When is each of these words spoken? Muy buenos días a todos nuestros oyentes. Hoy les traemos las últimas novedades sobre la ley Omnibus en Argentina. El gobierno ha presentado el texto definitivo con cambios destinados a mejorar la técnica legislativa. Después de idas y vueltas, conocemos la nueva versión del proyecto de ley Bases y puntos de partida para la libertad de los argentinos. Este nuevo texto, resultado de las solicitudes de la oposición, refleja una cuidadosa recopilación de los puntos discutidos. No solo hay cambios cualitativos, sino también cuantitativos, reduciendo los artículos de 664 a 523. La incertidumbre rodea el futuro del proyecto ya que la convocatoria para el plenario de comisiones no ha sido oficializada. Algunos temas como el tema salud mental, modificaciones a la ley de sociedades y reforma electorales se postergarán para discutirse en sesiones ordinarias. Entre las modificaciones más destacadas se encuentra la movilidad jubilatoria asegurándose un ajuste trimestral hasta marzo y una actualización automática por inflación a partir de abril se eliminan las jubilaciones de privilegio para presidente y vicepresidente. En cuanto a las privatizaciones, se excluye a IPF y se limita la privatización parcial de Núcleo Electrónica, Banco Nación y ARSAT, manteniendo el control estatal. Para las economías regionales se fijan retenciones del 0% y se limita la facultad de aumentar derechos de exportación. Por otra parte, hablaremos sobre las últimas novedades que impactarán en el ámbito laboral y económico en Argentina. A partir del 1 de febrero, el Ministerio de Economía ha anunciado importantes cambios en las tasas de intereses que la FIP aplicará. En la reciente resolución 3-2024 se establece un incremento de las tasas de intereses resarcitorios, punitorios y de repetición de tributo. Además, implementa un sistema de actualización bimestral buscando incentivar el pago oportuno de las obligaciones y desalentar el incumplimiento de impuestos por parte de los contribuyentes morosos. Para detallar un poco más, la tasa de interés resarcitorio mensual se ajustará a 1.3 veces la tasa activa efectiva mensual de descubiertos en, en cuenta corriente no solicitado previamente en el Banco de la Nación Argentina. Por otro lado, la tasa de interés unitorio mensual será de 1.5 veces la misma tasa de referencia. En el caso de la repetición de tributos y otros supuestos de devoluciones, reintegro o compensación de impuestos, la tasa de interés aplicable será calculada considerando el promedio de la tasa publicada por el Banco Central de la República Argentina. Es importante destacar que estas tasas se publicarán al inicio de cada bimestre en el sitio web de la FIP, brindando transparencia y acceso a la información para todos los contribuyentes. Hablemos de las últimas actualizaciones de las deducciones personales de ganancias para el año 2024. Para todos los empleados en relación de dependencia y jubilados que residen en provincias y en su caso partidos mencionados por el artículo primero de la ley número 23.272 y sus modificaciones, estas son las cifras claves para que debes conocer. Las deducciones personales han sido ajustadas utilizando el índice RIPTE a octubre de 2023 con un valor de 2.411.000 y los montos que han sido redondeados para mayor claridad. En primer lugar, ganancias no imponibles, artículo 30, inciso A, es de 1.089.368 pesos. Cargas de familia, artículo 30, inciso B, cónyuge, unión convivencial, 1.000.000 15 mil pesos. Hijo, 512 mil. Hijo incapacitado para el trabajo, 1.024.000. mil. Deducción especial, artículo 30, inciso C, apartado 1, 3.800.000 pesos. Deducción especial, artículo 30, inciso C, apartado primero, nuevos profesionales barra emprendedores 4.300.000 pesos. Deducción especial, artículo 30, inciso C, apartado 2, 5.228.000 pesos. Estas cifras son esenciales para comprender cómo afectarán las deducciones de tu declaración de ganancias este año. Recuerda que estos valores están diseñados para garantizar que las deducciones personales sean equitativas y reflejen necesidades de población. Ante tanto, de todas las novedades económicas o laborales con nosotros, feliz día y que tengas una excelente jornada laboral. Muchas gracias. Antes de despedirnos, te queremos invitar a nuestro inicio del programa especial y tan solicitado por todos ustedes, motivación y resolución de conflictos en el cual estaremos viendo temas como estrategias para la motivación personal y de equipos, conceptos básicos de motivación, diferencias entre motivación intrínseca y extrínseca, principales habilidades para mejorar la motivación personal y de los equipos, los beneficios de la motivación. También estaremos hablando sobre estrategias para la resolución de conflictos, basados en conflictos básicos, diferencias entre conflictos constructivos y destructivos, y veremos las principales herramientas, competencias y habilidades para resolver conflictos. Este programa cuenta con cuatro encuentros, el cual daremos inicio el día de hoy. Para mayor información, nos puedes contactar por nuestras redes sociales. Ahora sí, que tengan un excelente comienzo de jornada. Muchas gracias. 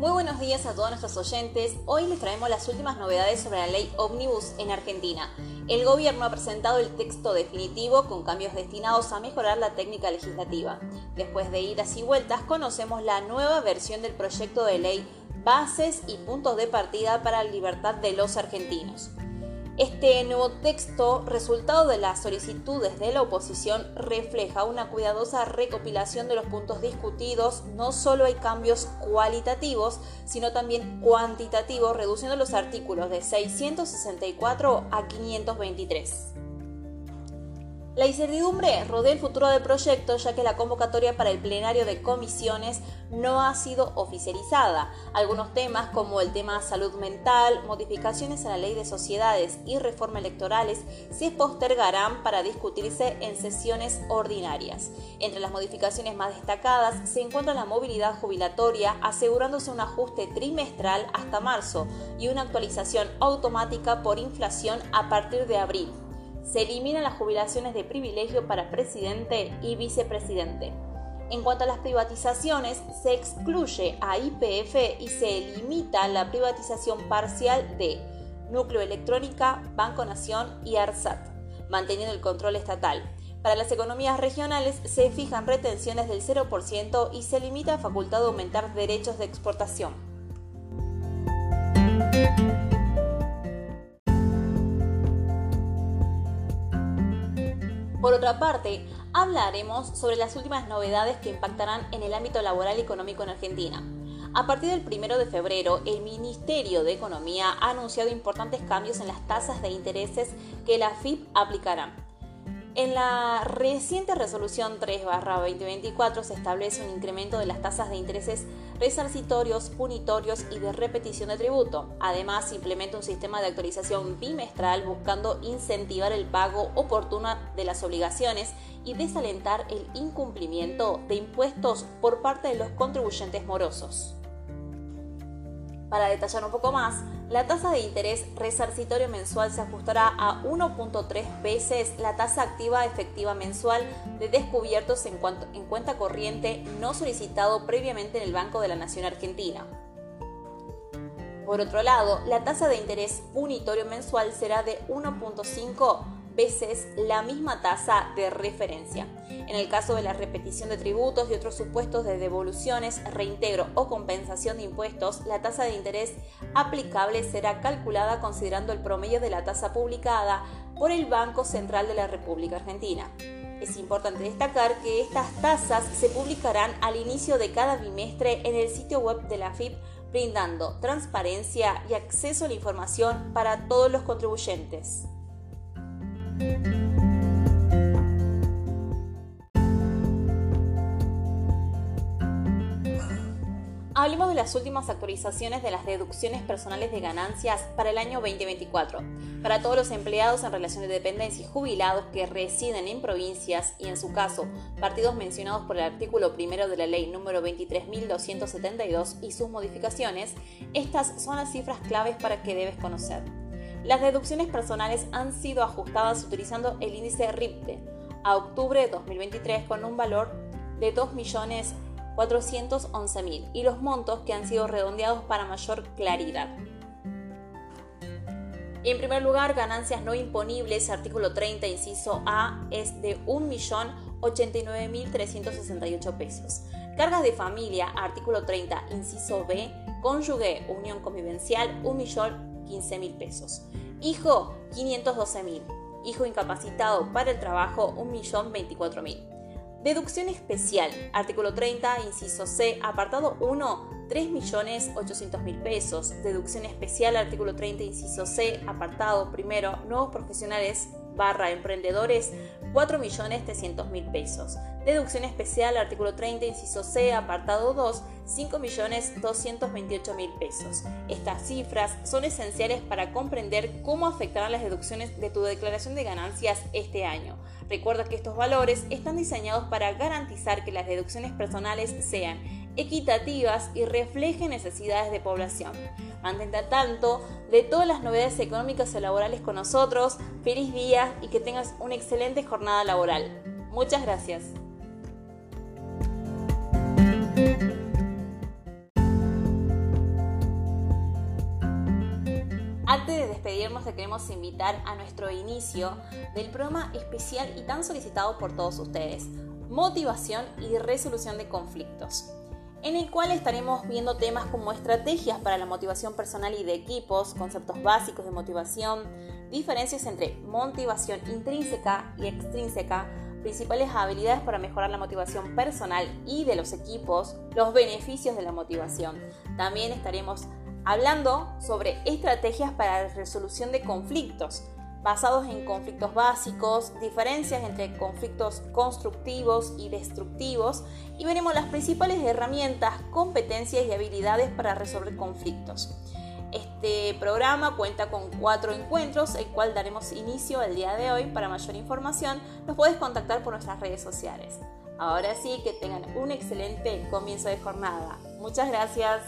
Muy 0.00 0.12
buenos 0.12 0.40
días 0.40 0.64
a 0.64 0.72
todos 0.72 0.88
nuestros 0.88 1.14
oyentes. 1.18 1.76
Hoy 1.84 2.06
les 2.06 2.18
traemos 2.18 2.48
las 2.48 2.66
últimas 2.68 2.96
novedades 2.96 3.38
sobre 3.38 3.58
la 3.58 3.66
ley 3.66 3.92
Omnibus 3.98 4.54
en 4.56 4.70
Argentina. 4.70 5.30
El 5.68 5.84
gobierno 5.84 6.24
ha 6.24 6.30
presentado 6.30 6.78
el 6.78 6.96
texto 6.96 7.34
definitivo 7.34 8.04
con 8.04 8.22
cambios 8.22 8.54
destinados 8.54 9.12
a 9.12 9.20
mejorar 9.20 9.58
la 9.58 9.74
técnica 9.74 10.10
legislativa. 10.10 10.80
Después 11.16 11.50
de 11.50 11.60
idas 11.60 11.98
y 11.98 12.02
vueltas, 12.02 12.40
conocemos 12.44 13.02
la 13.02 13.20
nueva 13.20 13.60
versión 13.60 14.00
del 14.00 14.14
proyecto 14.14 14.64
de 14.64 14.78
ley 14.78 15.06
Bases 15.44 16.00
y 16.06 16.16
puntos 16.16 16.56
de 16.56 16.66
partida 16.66 17.22
para 17.22 17.44
la 17.44 17.50
libertad 17.50 17.94
de 17.96 18.14
los 18.14 18.38
argentinos. 18.38 19.10
Este 19.80 20.22
nuevo 20.24 20.50
texto, 20.50 21.22
resultado 21.24 21.88
de 21.88 21.96
las 21.96 22.22
solicitudes 22.22 22.98
de 22.98 23.14
la 23.14 23.22
oposición, 23.22 23.90
refleja 23.96 24.64
una 24.64 24.90
cuidadosa 24.90 25.46
recopilación 25.46 26.28
de 26.28 26.34
los 26.34 26.44
puntos 26.44 26.82
discutidos. 26.82 27.64
No 27.76 27.90
solo 27.90 28.26
hay 28.26 28.34
cambios 28.34 28.88
cualitativos, 29.00 29.98
sino 30.26 30.52
también 30.52 31.00
cuantitativos, 31.00 31.96
reduciendo 31.96 32.36
los 32.36 32.52
artículos 32.52 33.08
de 33.08 33.22
664 33.22 34.84
a 34.90 35.08
523. 35.08 36.49
La 37.96 38.06
incertidumbre 38.06 38.84
rodea 38.84 39.12
el 39.12 39.18
futuro 39.18 39.48
del 39.48 39.64
proyecto 39.64 40.16
ya 40.16 40.32
que 40.32 40.44
la 40.44 40.56
convocatoria 40.56 41.16
para 41.16 41.30
el 41.30 41.40
plenario 41.40 41.84
de 41.84 42.00
comisiones 42.02 42.82
no 43.10 43.42
ha 43.42 43.52
sido 43.56 43.92
oficializada. 43.96 44.92
Algunos 45.12 45.52
temas 45.54 45.90
como 45.90 46.20
el 46.20 46.32
tema 46.32 46.62
salud 46.62 46.94
mental, 47.00 47.64
modificaciones 47.66 48.46
a 48.46 48.50
la 48.50 48.58
ley 48.58 48.74
de 48.74 48.84
sociedades 48.84 49.58
y 49.66 49.80
reforma 49.80 50.20
electorales 50.20 50.82
se 51.10 51.32
postergarán 51.32 52.22
para 52.22 52.44
discutirse 52.44 53.16
en 53.20 53.36
sesiones 53.36 54.00
ordinarias. 54.08 54.92
Entre 55.18 55.40
las 55.40 55.50
modificaciones 55.50 56.14
más 56.14 56.36
destacadas 56.36 57.10
se 57.10 57.22
encuentra 57.22 57.54
la 57.54 57.64
movilidad 57.64 58.20
jubilatoria 58.20 58.98
asegurándose 59.02 59.72
un 59.72 59.80
ajuste 59.80 60.28
trimestral 60.28 61.08
hasta 61.12 61.40
marzo 61.40 61.88
y 62.20 62.28
una 62.28 62.42
actualización 62.42 63.08
automática 63.18 64.04
por 64.04 64.20
inflación 64.20 64.78
a 64.92 65.08
partir 65.08 65.48
de 65.48 65.58
abril 65.58 65.92
se 66.42 66.62
eliminan 66.62 67.02
las 67.02 67.14
jubilaciones 67.14 67.74
de 67.74 67.84
privilegio 67.84 68.46
para 68.46 68.70
presidente 68.70 69.52
y 69.62 69.76
vicepresidente. 69.76 70.72
En 71.30 71.42
cuanto 71.42 71.64
a 71.64 71.66
las 71.68 71.78
privatizaciones, 71.78 72.82
se 73.02 73.14
excluye 73.14 73.96
a 74.00 74.18
IPF 74.18 75.00
y 75.00 75.08
se 75.08 75.56
limita 75.56 76.08
la 76.08 76.30
privatización 76.30 77.08
parcial 77.08 77.78
de 77.78 78.00
Núcleo 78.50 78.80
Electrónica, 78.80 79.62
Banco 79.76 80.04
Nación 80.04 80.60
y 80.64 80.76
ARSAT, 80.76 81.18
manteniendo 81.68 82.12
el 82.12 82.20
control 82.20 82.56
estatal. 82.56 83.08
Para 83.42 83.54
las 83.54 83.70
economías 83.72 84.18
regionales 84.20 84.80
se 84.84 85.10
fijan 85.10 85.46
retenciones 85.46 86.08
del 86.08 86.20
0% 86.20 87.10
y 87.12 87.22
se 87.22 87.40
limita 87.40 87.72
la 87.72 87.78
facultad 87.78 88.18
de 88.20 88.26
aumentar 88.26 88.74
derechos 88.74 89.18
de 89.18 89.24
exportación. 89.24 89.94
Por 98.00 98.14
otra 98.14 98.38
parte, 98.38 98.86
hablaremos 99.12 99.98
sobre 99.98 100.16
las 100.16 100.34
últimas 100.34 100.66
novedades 100.68 101.18
que 101.18 101.28
impactarán 101.28 101.86
en 101.92 102.02
el 102.02 102.14
ámbito 102.14 102.40
laboral 102.40 102.78
y 102.78 102.80
económico 102.80 103.22
en 103.22 103.28
Argentina. 103.28 103.82
A 104.32 104.46
partir 104.46 104.70
del 104.70 104.86
1 104.86 105.18
de 105.18 105.26
febrero, 105.26 105.82
el 105.84 106.00
Ministerio 106.00 106.82
de 106.82 106.92
Economía 106.92 107.50
ha 107.60 107.70
anunciado 107.70 108.08
importantes 108.08 108.62
cambios 108.62 109.00
en 109.00 109.08
las 109.08 109.26
tasas 109.26 109.60
de 109.60 109.68
intereses 109.68 110.30
que 110.64 110.78
la 110.78 110.90
FIP 110.90 111.28
aplicará. 111.34 111.94
En 112.74 112.94
la 112.94 113.42
reciente 113.44 114.14
resolución 114.14 114.78
3-2024 114.78 116.22
se 116.22 116.34
establece 116.34 116.82
un 116.86 116.94
incremento 116.94 117.38
de 117.38 117.46
las 117.46 117.60
tasas 117.60 117.90
de 117.90 117.96
intereses 117.96 118.46
resarcitorios, 118.80 119.68
punitorios 119.68 120.46
y 120.50 120.58
de 120.58 120.72
repetición 120.72 121.28
de 121.28 121.36
tributo. 121.36 121.94
Además, 122.00 122.52
implementa 122.52 122.96
un 122.96 123.02
sistema 123.02 123.40
de 123.40 123.48
actualización 123.48 124.18
bimestral 124.18 124.82
buscando 124.84 125.38
incentivar 125.42 126.12
el 126.12 126.24
pago 126.24 126.72
oportuno 126.74 127.36
de 127.56 127.64
las 127.64 127.82
obligaciones 127.82 128.54
y 128.84 128.94
desalentar 128.94 129.66
el 129.68 129.86
incumplimiento 129.94 131.00
de 131.08 131.16
impuestos 131.16 131.84
por 132.00 132.22
parte 132.22 132.48
de 132.48 132.54
los 132.54 132.70
contribuyentes 132.70 133.44
morosos. 133.44 134.14
Para 135.90 136.08
detallar 136.08 136.44
un 136.44 136.50
poco 136.50 136.72
más, 136.72 137.04
la 137.30 137.46
tasa 137.46 137.70
de 137.70 137.78
interés 137.78 138.26
resarcitorio 138.34 139.08
mensual 139.08 139.52
se 139.52 139.60
ajustará 139.60 140.08
a 140.18 140.42
1.3 140.42 141.42
veces 141.42 141.94
la 141.98 142.16
tasa 142.16 142.42
activa 142.42 142.84
efectiva 142.84 143.34
mensual 143.34 143.82
de 144.18 144.28
descubiertos 144.28 145.06
en, 145.06 145.18
en 145.54 145.64
cuenta 145.66 145.96
corriente 145.96 146.64
no 146.80 146.92
solicitado 146.92 147.66
previamente 147.66 148.18
en 148.18 148.24
el 148.24 148.32
Banco 148.32 148.60
de 148.60 148.68
la 148.68 148.74
Nación 148.74 149.04
Argentina. 149.04 149.64
Por 151.46 151.60
otro 151.60 151.82
lado, 151.82 152.20
la 152.26 152.42
tasa 152.42 152.68
de 152.68 152.76
interés 152.76 153.22
unitorio 153.32 153.84
mensual 153.84 154.32
será 154.32 154.64
de 154.64 154.80
1.5 154.88 156.19
veces 156.34 156.88
la 156.96 157.22
misma 157.22 157.62
tasa 157.62 158.12
de 158.16 158.30
referencia. 158.30 159.06
En 159.28 159.56
el 159.56 159.68
caso 159.68 159.94
de 159.94 160.02
la 160.02 160.12
repetición 160.12 160.68
de 160.68 160.76
tributos 160.76 161.30
y 161.30 161.34
otros 161.34 161.56
supuestos 161.56 162.04
de 162.04 162.18
devoluciones, 162.18 163.02
reintegro 163.12 163.66
o 163.74 163.88
compensación 163.88 164.58
de 164.58 164.64
impuestos, 164.64 165.26
la 165.26 165.42
tasa 165.42 165.64
de 165.64 165.74
interés 165.74 166.14
aplicable 166.54 167.24
será 167.24 167.60
calculada 167.60 168.20
considerando 168.20 168.72
el 168.72 168.80
promedio 168.80 169.20
de 169.20 169.30
la 169.30 169.44
tasa 169.44 169.72
publicada 169.72 170.44
por 170.76 170.90
el 170.90 171.06
Banco 171.06 171.44
Central 171.44 171.88
de 171.88 171.94
la 171.94 172.06
República 172.06 172.56
Argentina. 172.56 173.10
Es 173.60 173.76
importante 173.76 174.22
destacar 174.22 174.80
que 174.82 175.02
estas 175.02 175.30
tasas 175.42 175.84
se 175.84 176.08
publicarán 176.08 176.72
al 176.80 176.96
inicio 176.96 177.36
de 177.36 177.52
cada 177.52 177.76
bimestre 177.76 178.40
en 178.48 178.54
el 178.54 178.70
sitio 178.70 179.00
web 179.00 179.28
de 179.28 179.36
la 179.36 179.52
FIP, 179.52 179.74
brindando 180.10 180.78
transparencia 180.80 181.84
y 181.90 181.94
acceso 181.94 182.46
a 182.46 182.48
la 182.48 182.54
información 182.54 183.32
para 183.34 183.68
todos 183.68 183.92
los 183.92 184.02
contribuyentes. 184.02 185.09
Hablemos 194.02 194.30
de 194.30 194.34
las 194.34 194.54
últimas 194.54 194.88
actualizaciones 194.88 195.62
de 195.62 195.70
las 195.70 195.84
deducciones 195.84 196.40
personales 196.40 196.90
de 196.90 197.00
ganancias 197.00 197.60
para 197.76 197.90
el 197.90 197.98
año 197.98 198.22
2024. 198.22 199.00
Para 199.42 199.60
todos 199.60 199.76
los 199.76 199.90
empleados 199.90 200.42
en 200.42 200.52
relación 200.52 200.80
de 200.80 200.88
dependencia 200.88 201.44
y 201.44 201.48
jubilados 201.48 202.06
que 202.10 202.24
residen 202.24 202.88
en 202.88 203.02
provincias 203.02 203.74
y 203.78 203.88
en 203.88 203.98
su 203.98 204.10
caso 204.14 204.46
partidos 204.80 205.16
mencionados 205.16 205.66
por 205.66 205.76
el 205.76 205.82
artículo 205.82 206.32
primero 206.32 206.66
de 206.66 206.78
la 206.78 206.86
ley 206.86 207.08
número 207.08 207.42
23.272 207.42 209.16
y 209.20 209.32
sus 209.32 209.50
modificaciones, 209.50 210.32
estas 210.72 211.22
son 211.22 211.36
las 211.36 211.52
cifras 211.52 211.76
claves 211.80 212.16
para 212.16 212.42
que 212.42 212.54
debes 212.54 212.76
conocer. 212.76 213.39
Las 213.90 214.00
deducciones 214.02 214.46
personales 214.46 215.06
han 215.10 215.32
sido 215.32 215.64
ajustadas 215.64 216.22
utilizando 216.22 216.76
el 216.78 216.94
índice 216.94 217.32
RIPTE 217.32 217.80
a 218.22 218.36
octubre 218.36 218.82
de 218.82 218.86
2023 218.86 219.66
con 219.66 219.84
un 219.84 219.96
valor 219.96 220.30
de 220.78 220.94
2.411.000 220.94 223.50
y 223.52 223.64
los 223.64 223.82
montos 223.82 224.20
que 224.20 224.32
han 224.32 224.46
sido 224.46 224.68
redondeados 224.68 225.24
para 225.24 225.44
mayor 225.44 225.82
claridad. 225.96 226.56
En 228.84 228.98
primer 228.98 229.24
lugar, 229.24 229.54
ganancias 229.54 230.02
no 230.02 230.14
imponibles, 230.14 230.88
artículo 230.88 231.34
30, 231.34 231.66
inciso 231.66 232.22
A, 232.26 232.68
es 232.70 233.02
de 233.02 233.18
1.089.368 233.26 236.16
pesos. 236.16 236.62
Cargas 236.96 237.24
de 237.24 237.32
familia, 237.32 237.88
artículo 237.88 238.44
30, 238.44 238.84
inciso 238.92 239.46
B, 239.46 239.68
cónyuge, 240.00 240.64
unión 240.68 241.00
convivencial, 241.00 241.82
1.000.000 241.82 242.50
15 242.70 242.98
mil 242.98 243.14
pesos. 243.14 243.62
Hijo, 244.00 244.54
512 244.74 245.42
mil. 245.42 245.62
Hijo 246.04 246.24
incapacitado 246.24 247.12
para 247.12 247.32
el 247.32 247.40
trabajo, 247.40 247.94
1.024.000. 247.96 249.02
mil. 249.02 249.26
Deducción 249.82 250.28
especial, 250.28 250.90
artículo 251.14 251.54
30, 251.54 252.00
inciso 252.06 252.46
C, 252.46 252.78
apartado 252.82 253.36
1, 253.40 254.08
3.800.000 254.10 255.62
pesos. 255.62 256.10
Deducción 256.22 256.66
especial, 256.66 257.16
artículo 257.16 257.54
30, 257.56 257.84
inciso 257.84 258.26
C, 258.26 258.62
apartado 258.66 259.30
primero, 259.32 259.76
nuevos 259.86 260.10
profesionales 260.10 260.88
barra 261.16 261.50
emprendedores 261.50 262.32
4.300.000 262.72 264.12
pesos. 264.12 264.56
Deducción 264.84 265.24
especial, 265.24 265.76
artículo 265.76 266.14
30, 266.14 266.46
inciso 266.46 266.84
C, 266.84 267.12
apartado 267.12 267.74
2, 267.74 268.02
5.228.000 268.26 270.38
pesos. 270.38 270.84
Estas 271.08 271.46
cifras 271.46 271.96
son 272.04 272.24
esenciales 272.24 272.80
para 272.80 273.12
comprender 273.12 273.82
cómo 273.82 274.06
afectarán 274.06 274.52
las 274.52 274.62
deducciones 274.62 275.20
de 275.20 275.28
tu 275.30 275.42
declaración 275.42 275.94
de 275.94 276.04
ganancias 276.04 276.62
este 276.72 277.04
año. 277.04 277.36
Recuerda 277.68 278.04
que 278.04 278.16
estos 278.16 278.36
valores 278.36 278.86
están 278.90 279.16
diseñados 279.16 279.68
para 279.68 279.92
garantizar 279.92 280.64
que 280.64 280.72
las 280.72 280.86
deducciones 280.86 281.32
personales 281.32 281.94
sean 282.04 282.38
equitativas 282.80 283.70
y 283.74 283.84
reflejen 283.84 284.50
necesidades 284.50 285.12
de 285.12 285.20
población. 285.20 285.72
Ante 286.22 286.46
tanto, 286.64 287.22
de 287.50 287.62
todas 287.62 287.86
las 287.86 288.02
novedades 288.02 288.38
económicas 288.40 288.94
o 288.94 289.00
laborales 289.00 289.40
con 289.40 289.54
nosotros, 289.54 290.18
feliz 290.42 290.72
día 290.72 291.14
y 291.22 291.28
que 291.28 291.40
tengas 291.40 291.74
una 291.78 291.94
excelente 291.94 292.42
jornada 292.42 292.84
laboral. 292.84 293.42
Muchas 293.70 294.02
gracias. 294.02 294.42
Antes 302.86 303.16
de 303.18 303.28
despedirnos, 303.28 303.84
te 303.84 303.94
queremos 303.94 304.28
invitar 304.30 304.82
a 304.84 304.96
nuestro 304.96 305.30
inicio 305.30 305.96
del 306.34 306.50
programa 306.50 306.92
especial 306.92 307.48
y 307.56 307.62
tan 307.62 307.84
solicitado 307.84 308.36
por 308.36 308.56
todos 308.56 308.80
ustedes, 308.80 309.26
motivación 309.68 310.44
y 310.58 310.76
resolución 310.76 311.38
de 311.38 311.48
conflictos 311.48 312.32
en 312.82 312.96
el 312.96 313.10
cual 313.10 313.30
estaremos 313.30 313.86
viendo 313.86 314.16
temas 314.16 314.46
como 314.46 314.72
estrategias 314.72 315.38
para 315.40 315.58
la 315.58 315.66
motivación 315.66 316.14
personal 316.14 316.54
y 316.54 316.64
de 316.64 316.74
equipos, 316.74 317.34
conceptos 317.34 317.82
básicos 317.82 318.24
de 318.24 318.30
motivación, 318.30 319.04
diferencias 319.50 320.06
entre 320.06 320.36
motivación 320.46 321.20
intrínseca 321.30 322.14
y 322.18 322.26
extrínseca, 322.26 323.06
principales 323.42 323.90
habilidades 323.94 324.40
para 324.42 324.58
mejorar 324.58 324.90
la 324.90 324.98
motivación 324.98 325.54
personal 325.54 326.06
y 326.26 326.44
de 326.44 326.56
los 326.56 326.72
equipos, 326.72 327.36
los 327.54 327.72
beneficios 327.72 328.36
de 328.36 328.42
la 328.42 328.52
motivación. 328.52 329.18
También 329.56 329.92
estaremos 329.92 330.44
hablando 330.84 331.52
sobre 331.60 332.00
estrategias 332.06 332.72
para 332.72 333.02
la 333.02 333.14
resolución 333.14 333.72
de 333.72 333.82
conflictos, 333.82 334.64
basados 335.02 335.46
en 335.46 335.64
conflictos 335.64 336.14
básicos, 336.14 336.92
diferencias 337.00 337.62
entre 337.64 337.96
conflictos 337.96 338.62
constructivos 338.72 339.74
y 339.78 339.88
destructivos, 339.88 340.84
y 341.18 341.24
veremos 341.24 341.54
las 341.54 341.66
principales 341.66 342.22
herramientas, 342.22 342.94
competencias 343.10 343.84
y 343.86 343.92
habilidades 343.92 344.50
para 344.50 344.74
resolver 344.74 345.16
conflictos. 345.16 345.94
Este 346.52 347.14
programa 347.20 347.76
cuenta 347.76 348.10
con 348.10 348.30
cuatro 348.40 348.72
encuentros, 348.72 349.36
el 349.36 349.46
cual 349.46 349.72
daremos 349.74 350.12
inicio 350.12 350.62
el 350.62 350.74
día 350.74 350.94
de 350.96 351.12
hoy. 351.12 351.26
Para 351.26 351.48
mayor 351.48 351.76
información, 351.76 352.40
nos 352.66 352.76
puedes 352.76 352.96
contactar 352.96 353.44
por 353.44 353.52
nuestras 353.52 353.78
redes 353.78 354.02
sociales. 354.02 354.58
Ahora 354.98 355.34
sí, 355.34 355.60
que 355.64 355.72
tengan 355.72 356.04
un 356.16 356.30
excelente 356.30 357.06
comienzo 357.10 357.48
de 357.48 357.58
jornada. 357.58 358.18
Muchas 358.40 358.68
gracias. 358.68 359.22